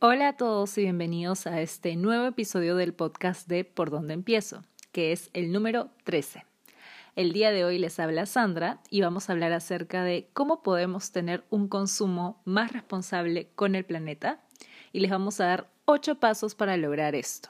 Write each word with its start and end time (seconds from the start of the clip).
Hola 0.00 0.28
a 0.28 0.36
todos 0.36 0.78
y 0.78 0.82
bienvenidos 0.82 1.48
a 1.48 1.60
este 1.60 1.96
nuevo 1.96 2.26
episodio 2.26 2.76
del 2.76 2.94
podcast 2.94 3.48
de 3.48 3.64
Por 3.64 3.90
dónde 3.90 4.14
empiezo, 4.14 4.62
que 4.92 5.10
es 5.10 5.28
el 5.32 5.50
número 5.50 5.90
13. 6.04 6.44
El 7.16 7.32
día 7.32 7.50
de 7.50 7.64
hoy 7.64 7.78
les 7.78 7.98
habla 7.98 8.24
Sandra 8.26 8.80
y 8.90 9.00
vamos 9.00 9.28
a 9.28 9.32
hablar 9.32 9.52
acerca 9.52 10.04
de 10.04 10.30
cómo 10.34 10.62
podemos 10.62 11.10
tener 11.10 11.42
un 11.50 11.66
consumo 11.66 12.40
más 12.44 12.72
responsable 12.72 13.50
con 13.56 13.74
el 13.74 13.84
planeta 13.84 14.40
y 14.92 15.00
les 15.00 15.10
vamos 15.10 15.40
a 15.40 15.46
dar 15.46 15.68
ocho 15.84 16.20
pasos 16.20 16.54
para 16.54 16.76
lograr 16.76 17.16
esto. 17.16 17.48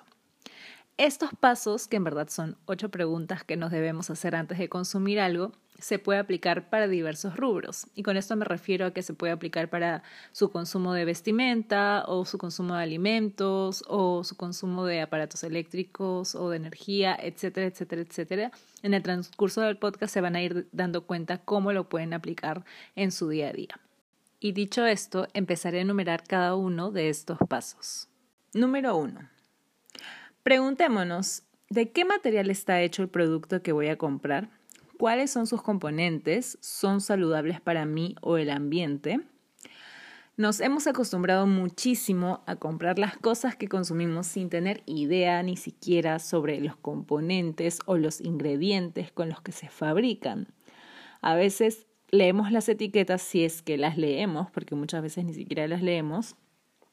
Estos 0.99 1.31
pasos, 1.39 1.87
que 1.87 1.95
en 1.95 2.03
verdad 2.03 2.29
son 2.29 2.57
ocho 2.67 2.89
preguntas 2.89 3.45
que 3.45 3.57
nos 3.57 3.71
debemos 3.71 4.11
hacer 4.11 4.35
antes 4.35 4.59
de 4.59 4.69
consumir 4.69 5.21
algo, 5.21 5.53
se 5.79 6.01
puede 6.01 6.19
aplicar 6.19 6.71
para 6.71 6.89
diversos 6.89 7.37
rubros. 7.37 7.87
Y 7.95 8.03
con 8.03 8.17
esto 8.17 8.35
me 8.35 8.45
refiero 8.45 8.85
a 8.85 8.91
que 8.91 9.05
se 9.05 9.15
puede 9.15 9.33
aplicar 9.33 9.71
para 9.71 10.03
su 10.33 10.51
consumo 10.51 10.93
de 10.95 11.05
vestimenta 11.05 12.03
o 12.09 12.25
su 12.25 12.37
consumo 12.37 12.75
de 12.75 12.83
alimentos 12.83 13.85
o 13.87 14.25
su 14.25 14.37
consumo 14.37 14.87
de 14.87 15.01
aparatos 15.01 15.45
eléctricos 15.45 16.35
o 16.35 16.51
de 16.51 16.57
energía, 16.57 17.17
etcétera, 17.23 17.69
etcétera, 17.69 18.03
etcétera. 18.03 18.51
En 18.83 18.93
el 18.93 19.05
transcurso 19.05 19.61
del 19.61 19.79
podcast 19.79 20.13
se 20.13 20.21
van 20.21 20.35
a 20.35 20.43
ir 20.43 20.67
dando 20.73 21.07
cuenta 21.07 21.39
cómo 21.39 21.73
lo 21.73 21.89
pueden 21.89 22.13
aplicar 22.13 22.65
en 22.97 23.13
su 23.13 23.29
día 23.29 23.51
a 23.51 23.53
día. 23.53 23.81
Y 24.41 24.51
dicho 24.51 24.85
esto, 24.85 25.29
empezaré 25.33 25.79
a 25.79 25.83
enumerar 25.83 26.25
cada 26.25 26.57
uno 26.57 26.91
de 26.91 27.09
estos 27.09 27.39
pasos. 27.49 28.09
Número 28.53 28.97
uno. 28.97 29.38
Preguntémonos, 30.43 31.43
¿de 31.71 31.91
qué 31.91 32.05
material 32.05 32.51
está 32.51 32.81
hecho 32.81 33.03
el 33.03 33.09
producto 33.09 33.63
que 33.63 33.73
voy 33.73 33.89
a 33.89 33.99
comprar? 33.99 34.51
cuáles 34.99 35.31
son 35.31 35.47
sus 35.47 35.63
componentes, 35.63 36.59
son 36.61 37.01
saludables 37.01 37.61
para 37.61 37.87
mí 37.87 38.17
o 38.21 38.37
el 38.37 38.51
ambiente. 38.51 39.21
Nos 40.37 40.61
hemos 40.61 40.87
acostumbrado 40.87 41.47
muchísimo 41.47 42.43
a 42.47 42.57
comprar 42.57 42.99
las 42.99 43.17
cosas 43.17 43.57
que 43.57 43.69
consumimos 43.69 44.27
sin 44.27 44.51
tener 44.51 44.83
idea 44.87 45.43
ni 45.43 45.57
siquiera 45.57 46.19
sobre 46.19 46.61
los 46.61 46.77
componentes 46.77 47.79
o 47.87 47.97
los 47.97 48.21
ingredientes 48.21 49.11
con 49.11 49.29
los 49.29 49.41
que 49.41 49.53
se 49.53 49.69
fabrican. 49.69 50.49
A 51.23 51.35
veces 51.35 51.87
leemos 52.11 52.53
las 52.53 52.69
etiquetas 52.69 53.23
si 53.23 53.45
es 53.45 53.63
que 53.63 53.79
las 53.79 53.97
leemos, 53.97 54.51
porque 54.51 54.77
muchas 54.77 55.03
veces 55.03 55.25
ni 55.25 55.35
siquiera 55.35 55.67
las 55.67 55.83
leemos, 55.83 56.37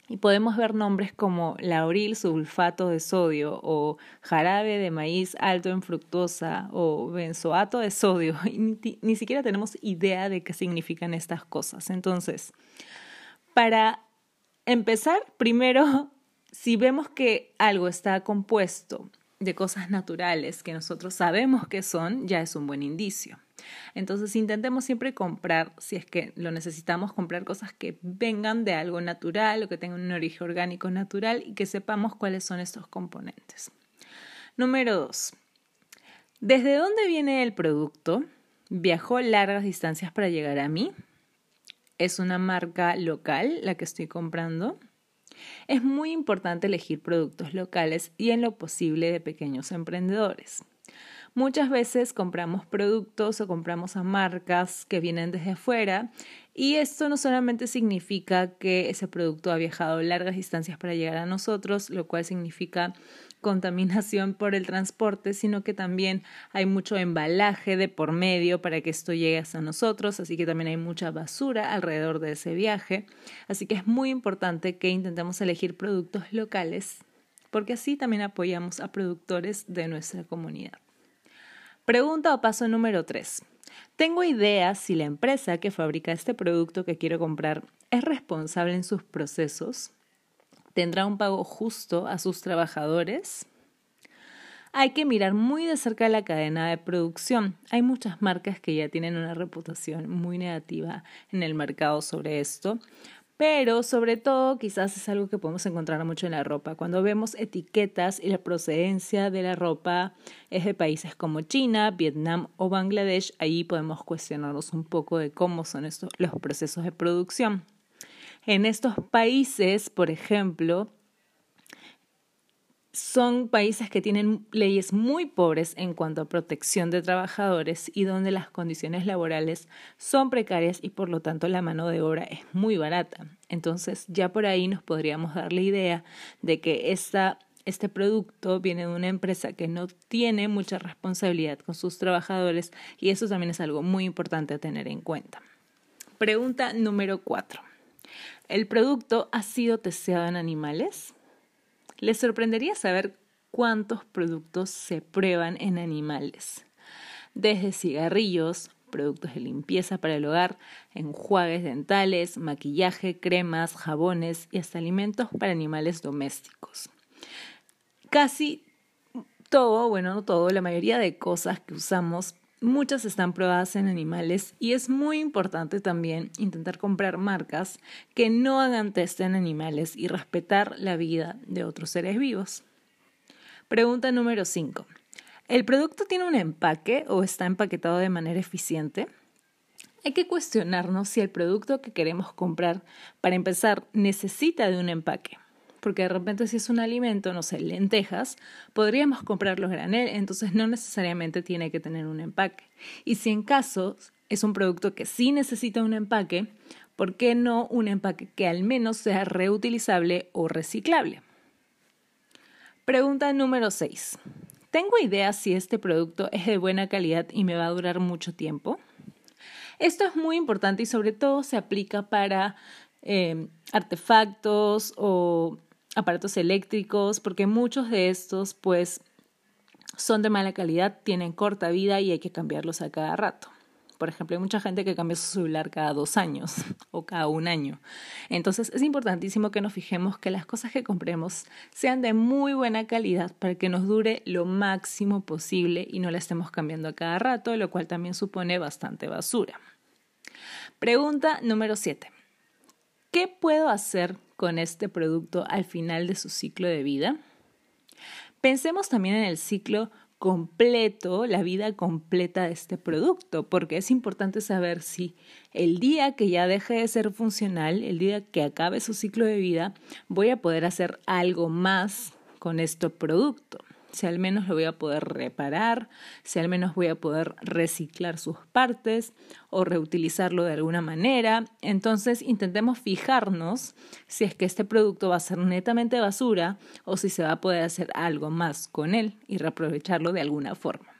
y 0.07 0.17
podemos 0.17 0.55
ver 0.55 0.75
nombres 0.75 1.13
como 1.13 1.55
lauril 1.59 2.15
sulfato 2.15 2.89
de 2.89 2.99
sodio 2.99 3.59
o 3.63 3.97
jarabe 4.21 4.77
de 4.77 4.91
maíz 4.91 5.35
alto 5.39 5.69
en 5.69 5.81
fructosa 5.81 6.69
o 6.71 7.09
benzoato 7.09 7.79
de 7.79 7.89
sodio. 7.91 8.37
Ni, 8.45 8.99
ni, 9.01 9.15
siquiera 9.15 9.41
tenemos 9.41 9.77
idea 9.81 10.29
de 10.29 10.43
qué 10.43 10.53
significan 10.53 11.13
estas 11.13 11.43
cosas. 11.43 11.89
Entonces, 11.89 12.53
para 13.53 13.99
empezar, 14.65 15.19
primero, 15.37 16.11
si 16.51 16.75
vemos 16.75 17.09
que 17.09 17.55
algo 17.57 17.87
está 17.87 18.21
compuesto 18.23 19.09
de 19.39 19.55
cosas 19.55 19.89
naturales 19.89 20.63
que 20.63 20.73
nosotros 20.73 21.13
sabemos 21.13 21.67
que 21.67 21.81
son, 21.81 22.27
ya 22.27 22.41
es 22.41 22.55
un 22.55 22.67
buen 22.67 22.83
indicio. 22.83 23.39
Entonces 23.93 24.35
intentemos 24.35 24.85
siempre 24.85 25.13
comprar, 25.13 25.73
si 25.77 25.95
es 25.95 26.05
que 26.05 26.33
lo 26.35 26.51
necesitamos, 26.51 27.13
comprar 27.13 27.43
cosas 27.43 27.73
que 27.73 27.97
vengan 28.01 28.65
de 28.65 28.73
algo 28.73 29.01
natural 29.01 29.63
o 29.63 29.69
que 29.69 29.77
tengan 29.77 30.01
un 30.01 30.11
origen 30.11 30.43
orgánico 30.43 30.89
natural 30.91 31.43
y 31.45 31.53
que 31.53 31.65
sepamos 31.65 32.15
cuáles 32.15 32.43
son 32.43 32.59
estos 32.59 32.87
componentes. 32.87 33.71
Número 34.57 34.95
dos. 34.95 35.33
¿Desde 36.39 36.75
dónde 36.75 37.07
viene 37.07 37.43
el 37.43 37.53
producto? 37.53 38.23
¿Viajó 38.69 39.19
largas 39.19 39.63
distancias 39.63 40.11
para 40.11 40.29
llegar 40.29 40.59
a 40.59 40.69
mí? 40.69 40.91
¿Es 41.97 42.19
una 42.19 42.37
marca 42.37 42.95
local 42.95 43.59
la 43.63 43.75
que 43.75 43.85
estoy 43.85 44.07
comprando? 44.07 44.79
Es 45.67 45.83
muy 45.83 46.11
importante 46.11 46.67
elegir 46.67 47.01
productos 47.01 47.53
locales 47.53 48.11
y 48.17 48.31
en 48.31 48.41
lo 48.41 48.57
posible 48.57 49.11
de 49.11 49.19
pequeños 49.19 49.71
emprendedores. 49.71 50.63
Muchas 51.37 51.69
veces 51.69 52.13
compramos 52.13 52.65
productos 52.65 53.41
o 53.41 53.47
compramos 53.47 53.97
a 53.97 54.03
marcas 54.03 54.85
que 54.85 55.01
vienen 55.01 55.31
desde 55.31 55.51
afuera 55.51 56.09
y 56.53 56.75
esto 56.75 57.09
no 57.09 57.17
solamente 57.17 57.67
significa 57.67 58.57
que 58.57 58.89
ese 58.89 59.09
producto 59.09 59.51
ha 59.51 59.57
viajado 59.57 60.01
largas 60.01 60.37
distancias 60.37 60.77
para 60.77 60.95
llegar 60.95 61.17
a 61.17 61.25
nosotros, 61.25 61.89
lo 61.89 62.07
cual 62.07 62.23
significa 62.23 62.93
contaminación 63.41 64.33
por 64.33 64.55
el 64.55 64.65
transporte, 64.65 65.33
sino 65.33 65.61
que 65.61 65.73
también 65.73 66.23
hay 66.53 66.65
mucho 66.65 66.95
embalaje 66.95 67.75
de 67.75 67.89
por 67.89 68.13
medio 68.13 68.61
para 68.61 68.79
que 68.79 68.91
esto 68.91 69.11
llegue 69.11 69.37
hasta 69.37 69.59
nosotros, 69.59 70.21
así 70.21 70.37
que 70.37 70.45
también 70.45 70.69
hay 70.69 70.77
mucha 70.77 71.11
basura 71.11 71.73
alrededor 71.73 72.19
de 72.19 72.31
ese 72.31 72.53
viaje. 72.53 73.07
Así 73.49 73.65
que 73.65 73.75
es 73.75 73.85
muy 73.85 74.09
importante 74.09 74.77
que 74.77 74.87
intentemos 74.87 75.41
elegir 75.41 75.75
productos 75.75 76.31
locales, 76.31 76.99
porque 77.51 77.73
así 77.73 77.97
también 77.97 78.21
apoyamos 78.21 78.79
a 78.79 78.93
productores 78.93 79.65
de 79.67 79.89
nuestra 79.89 80.23
comunidad. 80.23 80.84
Pregunta 81.85 82.33
o 82.33 82.41
paso 82.41 82.67
número 82.67 83.05
3. 83.05 83.43
Tengo 83.95 84.23
idea 84.23 84.73
si 84.73 84.95
la 84.95 85.03
empresa 85.03 85.59
que 85.59 85.69
fabrica 85.69 86.11
este 86.11 86.33
producto 86.33 86.83
que 86.83 86.97
quiero 86.97 87.19
comprar 87.19 87.63
es 87.91 88.03
responsable 88.03 88.73
en 88.73 88.83
sus 88.83 89.03
procesos. 89.03 89.91
¿Tendrá 90.73 91.05
un 91.05 91.19
pago 91.19 91.43
justo 91.43 92.07
a 92.07 92.17
sus 92.17 92.41
trabajadores? 92.41 93.45
Hay 94.73 94.89
que 94.89 95.05
mirar 95.05 95.35
muy 95.35 95.67
de 95.67 95.77
cerca 95.77 96.09
la 96.09 96.25
cadena 96.25 96.67
de 96.71 96.79
producción. 96.79 97.55
Hay 97.69 97.83
muchas 97.83 98.19
marcas 98.19 98.59
que 98.59 98.73
ya 98.73 98.89
tienen 98.89 99.15
una 99.15 99.35
reputación 99.35 100.09
muy 100.09 100.39
negativa 100.39 101.03
en 101.31 101.43
el 101.43 101.53
mercado 101.53 102.01
sobre 102.01 102.39
esto, 102.39 102.79
pero 103.37 103.83
sobre 103.83 104.17
todo 104.17 104.57
quizás 104.57 104.95
es 104.95 105.09
algo 105.09 105.27
que 105.27 105.37
podemos 105.37 105.65
encontrar 105.65 106.03
mucho 106.05 106.25
en 106.25 106.31
la 106.31 106.43
ropa. 106.43 106.75
Cuando 106.75 107.03
vemos 107.03 107.35
etiquetas 107.35 108.19
y 108.19 108.29
la 108.29 108.37
procedencia 108.37 109.29
de 109.29 109.43
la 109.43 109.55
ropa 109.55 110.13
es 110.49 110.63
de 110.63 110.73
países 110.73 111.15
como 111.15 111.41
China, 111.41 111.91
Vietnam 111.91 112.47
o 112.57 112.69
Bangladesh, 112.69 113.33
ahí 113.39 113.63
podemos 113.63 114.03
cuestionarnos 114.03 114.71
un 114.73 114.85
poco 114.85 115.17
de 115.17 115.31
cómo 115.31 115.65
son 115.65 115.85
estos, 115.85 116.09
los 116.17 116.31
procesos 116.39 116.83
de 116.83 116.91
producción. 116.91 117.63
En 118.45 118.65
estos 118.65 118.95
países, 119.11 119.89
por 119.89 120.09
ejemplo, 120.11 120.93
son 122.95 123.49
países 123.49 123.89
que 123.89 124.01
tienen 124.01 124.45
leyes 124.51 124.93
muy 124.93 125.25
pobres 125.25 125.73
en 125.75 125.93
cuanto 125.93 126.21
a 126.21 126.29
protección 126.29 126.91
de 126.91 127.01
trabajadores 127.01 127.91
y 127.93 128.05
donde 128.05 128.31
las 128.31 128.49
condiciones 128.49 129.05
laborales 129.05 129.67
son 129.97 130.29
precarias 130.29 130.79
y 130.81 130.91
por 130.91 131.09
lo 131.09 131.19
tanto 131.19 131.49
la 131.49 131.61
mano 131.61 131.89
de 131.89 132.01
obra 132.01 132.23
es 132.23 132.39
muy 132.53 132.77
barata. 132.77 133.27
Entonces 133.49 134.05
ya 134.07 134.31
por 134.31 134.45
ahí 134.45 134.69
nos 134.69 134.81
podríamos 134.81 135.35
dar 135.35 135.51
la 135.51 135.59
idea 135.59 136.03
de 136.41 136.61
que 136.61 136.93
esta, 136.93 137.37
este 137.65 137.89
producto 137.89 138.61
viene 138.61 138.83
de 138.83 138.93
una 138.93 139.07
empresa 139.07 139.51
que 139.51 139.67
no 139.67 139.87
tiene 140.07 140.47
mucha 140.47 140.79
responsabilidad 140.79 141.59
con 141.59 141.75
sus 141.75 141.97
trabajadores 141.97 142.71
y 142.97 143.09
eso 143.09 143.27
también 143.27 143.49
es 143.49 143.59
algo 143.59 143.83
muy 143.83 144.05
importante 144.05 144.53
a 144.53 144.59
tener 144.59 144.87
en 144.87 145.01
cuenta. 145.01 145.41
Pregunta 146.17 146.71
número 146.71 147.17
cuatro. 147.17 147.61
¿El 148.47 148.67
producto 148.67 149.27
ha 149.33 149.41
sido 149.41 149.79
testeado 149.79 150.27
en 150.27 150.37
animales? 150.37 151.14
Les 151.97 152.17
sorprendería 152.17 152.75
saber 152.75 153.17
cuántos 153.51 154.03
productos 154.05 154.69
se 154.69 155.01
prueban 155.01 155.55
en 155.61 155.77
animales, 155.77 156.65
desde 157.33 157.71
cigarrillos, 157.71 158.69
productos 158.89 159.33
de 159.33 159.41
limpieza 159.41 159.97
para 159.97 160.15
el 160.15 160.25
hogar, 160.25 160.57
enjuagues 160.93 161.63
dentales, 161.63 162.37
maquillaje, 162.37 163.19
cremas, 163.19 163.75
jabones 163.75 164.47
y 164.51 164.57
hasta 164.57 164.77
alimentos 164.77 165.29
para 165.39 165.51
animales 165.51 166.01
domésticos. 166.01 166.89
Casi 168.09 168.63
todo, 169.49 169.89
bueno, 169.89 170.13
no 170.13 170.23
todo, 170.23 170.49
la 170.49 170.61
mayoría 170.61 170.97
de 170.97 171.17
cosas 171.17 171.59
que 171.59 171.73
usamos 171.73 172.35
Muchas 172.65 173.05
están 173.05 173.31
probadas 173.31 173.75
en 173.75 173.87
animales 173.87 174.55
y 174.57 174.73
es 174.73 174.89
muy 174.89 175.19
importante 175.19 175.81
también 175.81 176.31
intentar 176.39 176.79
comprar 176.79 177.19
marcas 177.19 177.77
que 178.15 178.31
no 178.31 178.59
hagan 178.59 178.91
test 178.91 179.21
en 179.21 179.35
animales 179.35 179.95
y 179.95 180.07
respetar 180.07 180.73
la 180.79 180.97
vida 180.97 181.37
de 181.45 181.63
otros 181.63 181.91
seres 181.91 182.17
vivos. 182.17 182.63
Pregunta 183.67 184.11
número 184.11 184.45
5. 184.45 184.83
¿El 185.47 185.63
producto 185.63 186.05
tiene 186.05 186.27
un 186.27 186.33
empaque 186.33 187.05
o 187.07 187.21
está 187.21 187.45
empaquetado 187.45 187.99
de 187.99 188.09
manera 188.09 188.39
eficiente? 188.39 189.09
Hay 190.03 190.13
que 190.13 190.27
cuestionarnos 190.27 191.07
si 191.07 191.21
el 191.21 191.29
producto 191.29 191.83
que 191.83 191.93
queremos 191.93 192.33
comprar, 192.33 192.81
para 193.21 193.35
empezar, 193.35 193.83
necesita 193.93 194.71
de 194.71 194.79
un 194.79 194.89
empaque 194.89 195.37
porque 195.85 196.01
de 196.01 196.09
repente 196.09 196.47
si 196.47 196.57
es 196.57 196.71
un 196.71 196.79
alimento, 196.79 197.31
no 197.31 197.43
sé, 197.43 197.59
lentejas, 197.59 198.37
podríamos 198.73 199.21
comprarlos 199.21 199.69
granel, 199.69 200.07
entonces 200.07 200.55
no 200.55 200.65
necesariamente 200.65 201.43
tiene 201.43 201.69
que 201.69 201.79
tener 201.79 202.07
un 202.07 202.19
empaque. 202.19 202.63
Y 203.03 203.17
si 203.17 203.29
en 203.29 203.43
caso 203.43 203.95
es 204.27 204.43
un 204.43 204.53
producto 204.53 204.95
que 204.95 205.05
sí 205.05 205.31
necesita 205.31 205.83
un 205.83 205.93
empaque, 205.93 206.47
¿por 206.95 207.13
qué 207.13 207.35
no 207.35 207.67
un 207.67 207.87
empaque 207.87 208.27
que 208.33 208.47
al 208.47 208.63
menos 208.63 208.97
sea 208.97 209.25
reutilizable 209.25 210.29
o 210.31 210.47
reciclable? 210.47 211.21
Pregunta 212.85 213.31
número 213.31 213.69
6. 213.69 214.17
¿Tengo 214.71 214.97
idea 214.99 215.33
si 215.33 215.53
este 215.53 215.77
producto 215.77 216.29
es 216.31 216.47
de 216.47 216.57
buena 216.57 216.89
calidad 216.89 217.27
y 217.31 217.43
me 217.43 217.53
va 217.53 217.67
a 217.67 217.69
durar 217.69 217.99
mucho 217.99 218.33
tiempo? 218.33 218.79
Esto 219.77 220.03
es 220.03 220.15
muy 220.15 220.35
importante 220.35 220.81
y 220.81 220.87
sobre 220.87 221.11
todo 221.11 221.43
se 221.43 221.57
aplica 221.57 222.09
para 222.09 222.55
eh, 223.03 223.49
artefactos 223.71 224.91
o 224.97 225.59
aparatos 225.95 226.37
eléctricos, 226.37 227.19
porque 227.19 227.47
muchos 227.47 227.89
de 227.89 228.09
estos 228.09 228.53
pues 228.53 229.01
son 229.97 230.21
de 230.21 230.29
mala 230.29 230.53
calidad, 230.53 230.99
tienen 231.03 231.31
corta 231.31 231.69
vida 231.69 232.01
y 232.01 232.11
hay 232.11 232.19
que 232.19 232.31
cambiarlos 232.31 232.81
a 232.81 232.89
cada 232.89 233.15
rato. 233.15 233.49
Por 233.97 234.09
ejemplo, 234.09 234.35
hay 234.35 234.41
mucha 234.41 234.59
gente 234.59 234.83
que 234.83 234.93
cambia 234.93 235.15
su 235.15 235.31
celular 235.31 235.69
cada 235.69 235.93
dos 235.93 236.17
años 236.17 236.55
o 236.91 237.05
cada 237.05 237.27
un 237.27 237.47
año. 237.47 237.79
Entonces 238.29 238.69
es 238.73 238.81
importantísimo 238.81 239.51
que 239.51 239.61
nos 239.61 239.73
fijemos 239.73 240.17
que 240.17 240.31
las 240.31 240.45
cosas 240.45 240.71
que 240.71 240.83
compremos 240.83 241.45
sean 241.73 242.01
de 242.01 242.13
muy 242.13 242.53
buena 242.53 242.87
calidad 242.87 243.33
para 243.37 243.55
que 243.55 243.69
nos 243.69 243.87
dure 243.87 244.21
lo 244.25 244.45
máximo 244.45 245.21
posible 245.21 245.87
y 245.89 245.99
no 245.99 246.11
la 246.11 246.17
estemos 246.17 246.51
cambiando 246.51 246.89
a 246.89 246.93
cada 246.93 247.19
rato, 247.19 247.55
lo 247.55 247.71
cual 247.71 247.87
también 247.87 248.13
supone 248.13 248.59
bastante 248.59 249.07
basura. 249.07 249.59
Pregunta 250.79 251.39
número 251.41 251.77
7. 251.77 252.14
¿Qué 253.15 253.29
puedo 253.29 253.69
hacer 253.69 254.17
con 254.35 254.59
este 254.59 254.89
producto 254.89 255.45
al 255.47 255.63
final 255.63 256.05
de 256.05 256.15
su 256.15 256.27
ciclo 256.27 256.67
de 256.67 256.83
vida? 256.83 257.15
Pensemos 258.41 258.89
también 258.89 259.15
en 259.15 259.23
el 259.23 259.37
ciclo 259.37 259.89
completo, 260.19 261.25
la 261.25 261.41
vida 261.41 261.71
completa 261.77 262.43
de 262.43 262.51
este 262.51 262.77
producto, 262.77 263.47
porque 263.47 263.77
es 263.77 263.89
importante 263.89 264.41
saber 264.41 264.81
si 264.81 265.15
el 265.53 265.79
día 265.79 266.17
que 266.17 266.27
ya 266.27 266.45
deje 266.45 266.73
de 266.73 266.89
ser 266.89 267.13
funcional, 267.13 267.85
el 267.85 267.99
día 267.99 268.19
que 268.19 268.43
acabe 268.43 268.81
su 268.81 268.93
ciclo 268.93 269.23
de 269.23 269.37
vida, 269.37 269.73
voy 270.09 270.29
a 270.29 270.41
poder 270.41 270.65
hacer 270.65 270.99
algo 271.05 271.47
más 271.47 272.11
con 272.39 272.59
este 272.59 272.89
producto 272.89 273.59
si 273.95 274.05
al 274.05 274.19
menos 274.19 274.47
lo 274.47 274.55
voy 274.55 274.65
a 274.65 274.77
poder 274.77 275.05
reparar, 275.05 275.89
si 276.23 276.39
al 276.39 276.49
menos 276.49 276.75
voy 276.75 276.87
a 276.87 276.95
poder 276.95 277.35
reciclar 277.41 278.17
sus 278.17 278.37
partes 278.51 279.13
o 279.49 279.63
reutilizarlo 279.63 280.43
de 280.43 280.53
alguna 280.53 280.81
manera. 280.81 281.45
Entonces 281.61 282.21
intentemos 282.21 282.77
fijarnos 282.77 283.73
si 284.07 284.25
es 284.25 284.35
que 284.35 284.45
este 284.45 284.65
producto 284.65 285.09
va 285.09 285.15
a 285.15 285.21
ser 285.21 285.37
netamente 285.37 285.99
basura 285.99 286.57
o 286.83 286.97
si 286.97 287.09
se 287.09 287.23
va 287.23 287.31
a 287.31 287.41
poder 287.41 287.63
hacer 287.63 287.89
algo 287.93 288.29
más 288.29 288.67
con 288.67 288.93
él 288.93 289.17
y 289.27 289.37
reaprovecharlo 289.37 290.11
de 290.11 290.21
alguna 290.21 290.55
forma. 290.55 290.93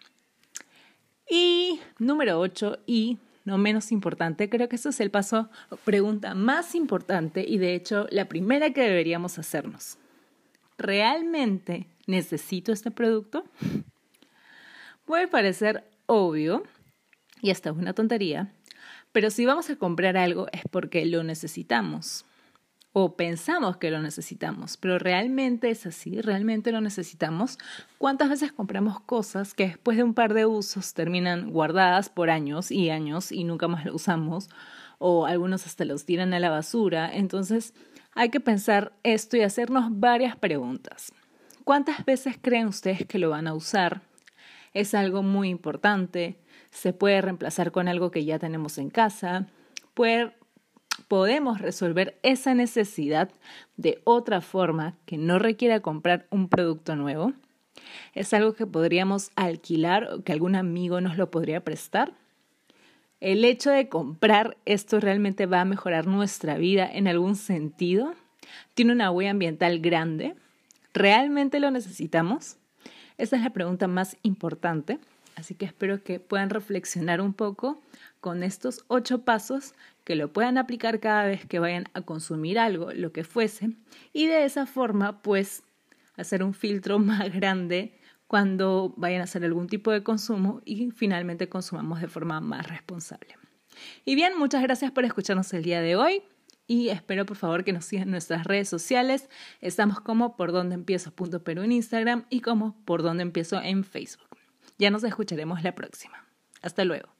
Y 1.29 1.79
número 1.99 2.39
8 2.39 2.79
y 2.85 3.17
no 3.43 3.57
menos 3.57 3.91
importante, 3.91 4.49
creo 4.49 4.69
que 4.69 4.75
eso 4.75 4.89
es 4.89 4.99
el 4.99 5.11
paso, 5.11 5.49
pregunta 5.83 6.33
más 6.33 6.75
importante 6.75 7.45
y 7.47 7.57
de 7.57 7.75
hecho 7.75 8.07
la 8.09 8.25
primera 8.25 8.71
que 8.71 8.81
deberíamos 8.81 9.37
hacernos. 9.37 9.97
¿Realmente 10.77 11.87
¿necesito 12.07 12.71
este 12.71 12.91
producto? 12.91 13.45
Puede 15.05 15.27
parecer 15.27 15.83
obvio 16.05 16.63
y 17.41 17.51
hasta 17.51 17.71
una 17.71 17.93
tontería, 17.93 18.51
pero 19.11 19.29
si 19.29 19.45
vamos 19.45 19.69
a 19.69 19.75
comprar 19.75 20.17
algo 20.17 20.47
es 20.51 20.63
porque 20.69 21.05
lo 21.05 21.23
necesitamos 21.23 22.25
o 22.97 23.17
pensamos 23.17 23.75
que 23.75 23.91
lo 23.91 24.01
necesitamos, 24.01 24.77
pero 24.77 24.97
realmente 24.97 25.69
es 25.69 25.85
así, 25.85 26.21
realmente 26.21 26.71
lo 26.71 26.79
necesitamos. 26.79 27.57
¿Cuántas 27.97 28.29
veces 28.29 28.53
compramos 28.53 29.01
cosas 29.01 29.53
que 29.53 29.67
después 29.67 29.97
de 29.97 30.03
un 30.03 30.13
par 30.13 30.33
de 30.33 30.45
usos 30.45 30.93
terminan 30.93 31.51
guardadas 31.51 32.07
por 32.07 32.29
años 32.29 32.71
y 32.71 32.91
años 32.91 33.33
y 33.33 33.43
nunca 33.43 33.67
más 33.67 33.83
lo 33.83 33.93
usamos? 33.93 34.49
O 34.97 35.25
algunos 35.25 35.65
hasta 35.65 35.83
los 35.83 36.05
tiran 36.05 36.33
a 36.33 36.39
la 36.39 36.49
basura. 36.49 37.13
Entonces 37.13 37.73
hay 38.13 38.29
que 38.29 38.39
pensar 38.39 38.93
esto 39.03 39.35
y 39.35 39.41
hacernos 39.41 39.87
varias 39.89 40.37
preguntas. 40.37 41.11
¿Cuántas 41.65 42.05
veces 42.05 42.37
creen 42.39 42.67
ustedes 42.67 43.07
que 43.07 43.17
lo 43.17 43.31
van 43.31 43.47
a 43.47 43.55
usar? 43.55 44.03
Es 44.75 44.93
algo 44.93 45.23
muy 45.23 45.49
importante. 45.49 46.37
Se 46.69 46.93
puede 46.93 47.19
reemplazar 47.21 47.71
con 47.71 47.87
algo 47.87 48.11
que 48.11 48.23
ya 48.23 48.37
tenemos 48.37 48.77
en 48.77 48.91
casa. 48.91 49.47
podemos 51.07 51.61
resolver 51.61 52.19
esa 52.21 52.53
necesidad 52.53 53.31
de 53.77 53.99
otra 54.03 54.41
forma 54.41 54.95
que 55.07 55.17
no 55.17 55.39
requiera 55.39 55.79
comprar 55.79 56.27
un 56.29 56.49
producto 56.49 56.95
nuevo. 56.95 57.33
Es 58.13 58.35
algo 58.35 58.53
que 58.53 58.67
podríamos 58.67 59.31
alquilar 59.35 60.13
o 60.13 60.23
que 60.23 60.33
algún 60.33 60.55
amigo 60.55 61.01
nos 61.01 61.17
lo 61.17 61.31
podría 61.31 61.63
prestar. 61.63 62.13
El 63.19 63.43
hecho 63.43 63.71
de 63.71 63.89
comprar 63.89 64.55
esto 64.65 64.99
realmente 64.99 65.47
va 65.47 65.61
a 65.61 65.65
mejorar 65.65 66.05
nuestra 66.05 66.59
vida 66.59 66.87
en 66.87 67.07
algún 67.07 67.35
sentido. 67.35 68.13
Tiene 68.75 68.91
una 68.91 69.09
huella 69.09 69.31
ambiental 69.31 69.79
grande 69.79 70.35
¿Realmente 70.95 71.59
lo 71.59 71.71
necesitamos? 71.71 72.55
Esa 73.17 73.35
es 73.35 73.43
la 73.43 73.49
pregunta 73.49 73.85
más 73.89 74.15
importante, 74.21 74.97
así 75.35 75.53
que 75.53 75.65
espero 75.65 76.01
que 76.01 76.21
puedan 76.21 76.49
reflexionar 76.49 77.19
un 77.19 77.33
poco 77.33 77.81
con 78.21 78.43
estos 78.43 78.85
ocho 78.87 79.25
pasos, 79.25 79.73
que 80.05 80.15
lo 80.15 80.31
puedan 80.31 80.57
aplicar 80.57 81.01
cada 81.01 81.25
vez 81.25 81.45
que 81.45 81.59
vayan 81.59 81.83
a 81.93 82.01
consumir 82.01 82.57
algo, 82.57 82.93
lo 82.93 83.11
que 83.11 83.25
fuese, 83.25 83.71
y 84.13 84.27
de 84.27 84.45
esa 84.45 84.65
forma, 84.65 85.21
pues, 85.21 85.63
hacer 86.15 86.41
un 86.43 86.53
filtro 86.53 86.97
más 86.99 87.29
grande 87.33 87.99
cuando 88.27 88.93
vayan 88.95 89.19
a 89.19 89.25
hacer 89.25 89.43
algún 89.43 89.67
tipo 89.67 89.91
de 89.91 90.01
consumo 90.01 90.61
y 90.63 90.91
finalmente 90.91 91.49
consumamos 91.49 91.99
de 91.99 92.07
forma 92.07 92.39
más 92.39 92.69
responsable. 92.69 93.35
Y 94.05 94.15
bien, 94.15 94.39
muchas 94.39 94.63
gracias 94.63 94.91
por 94.91 95.03
escucharnos 95.03 95.53
el 95.53 95.63
día 95.63 95.81
de 95.81 95.97
hoy 95.97 96.23
y 96.67 96.89
espero 96.89 97.25
por 97.25 97.37
favor 97.37 97.63
que 97.63 97.73
nos 97.73 97.85
sigan 97.85 98.07
en 98.07 98.11
nuestras 98.11 98.45
redes 98.45 98.69
sociales. 98.69 99.29
Estamos 99.61 99.99
como 99.99 100.35
por 100.35 100.51
donde 100.51 100.75
empiezo 100.75 101.11
punto 101.11 101.43
Perú 101.43 101.61
en 101.63 101.71
Instagram 101.71 102.25
y 102.29 102.41
como 102.41 102.75
por 102.85 103.03
donde 103.03 103.23
empiezo 103.23 103.61
en 103.61 103.83
Facebook. 103.83 104.27
Ya 104.77 104.89
nos 104.89 105.03
escucharemos 105.03 105.63
la 105.63 105.75
próxima. 105.75 106.25
Hasta 106.61 106.83
luego. 106.83 107.14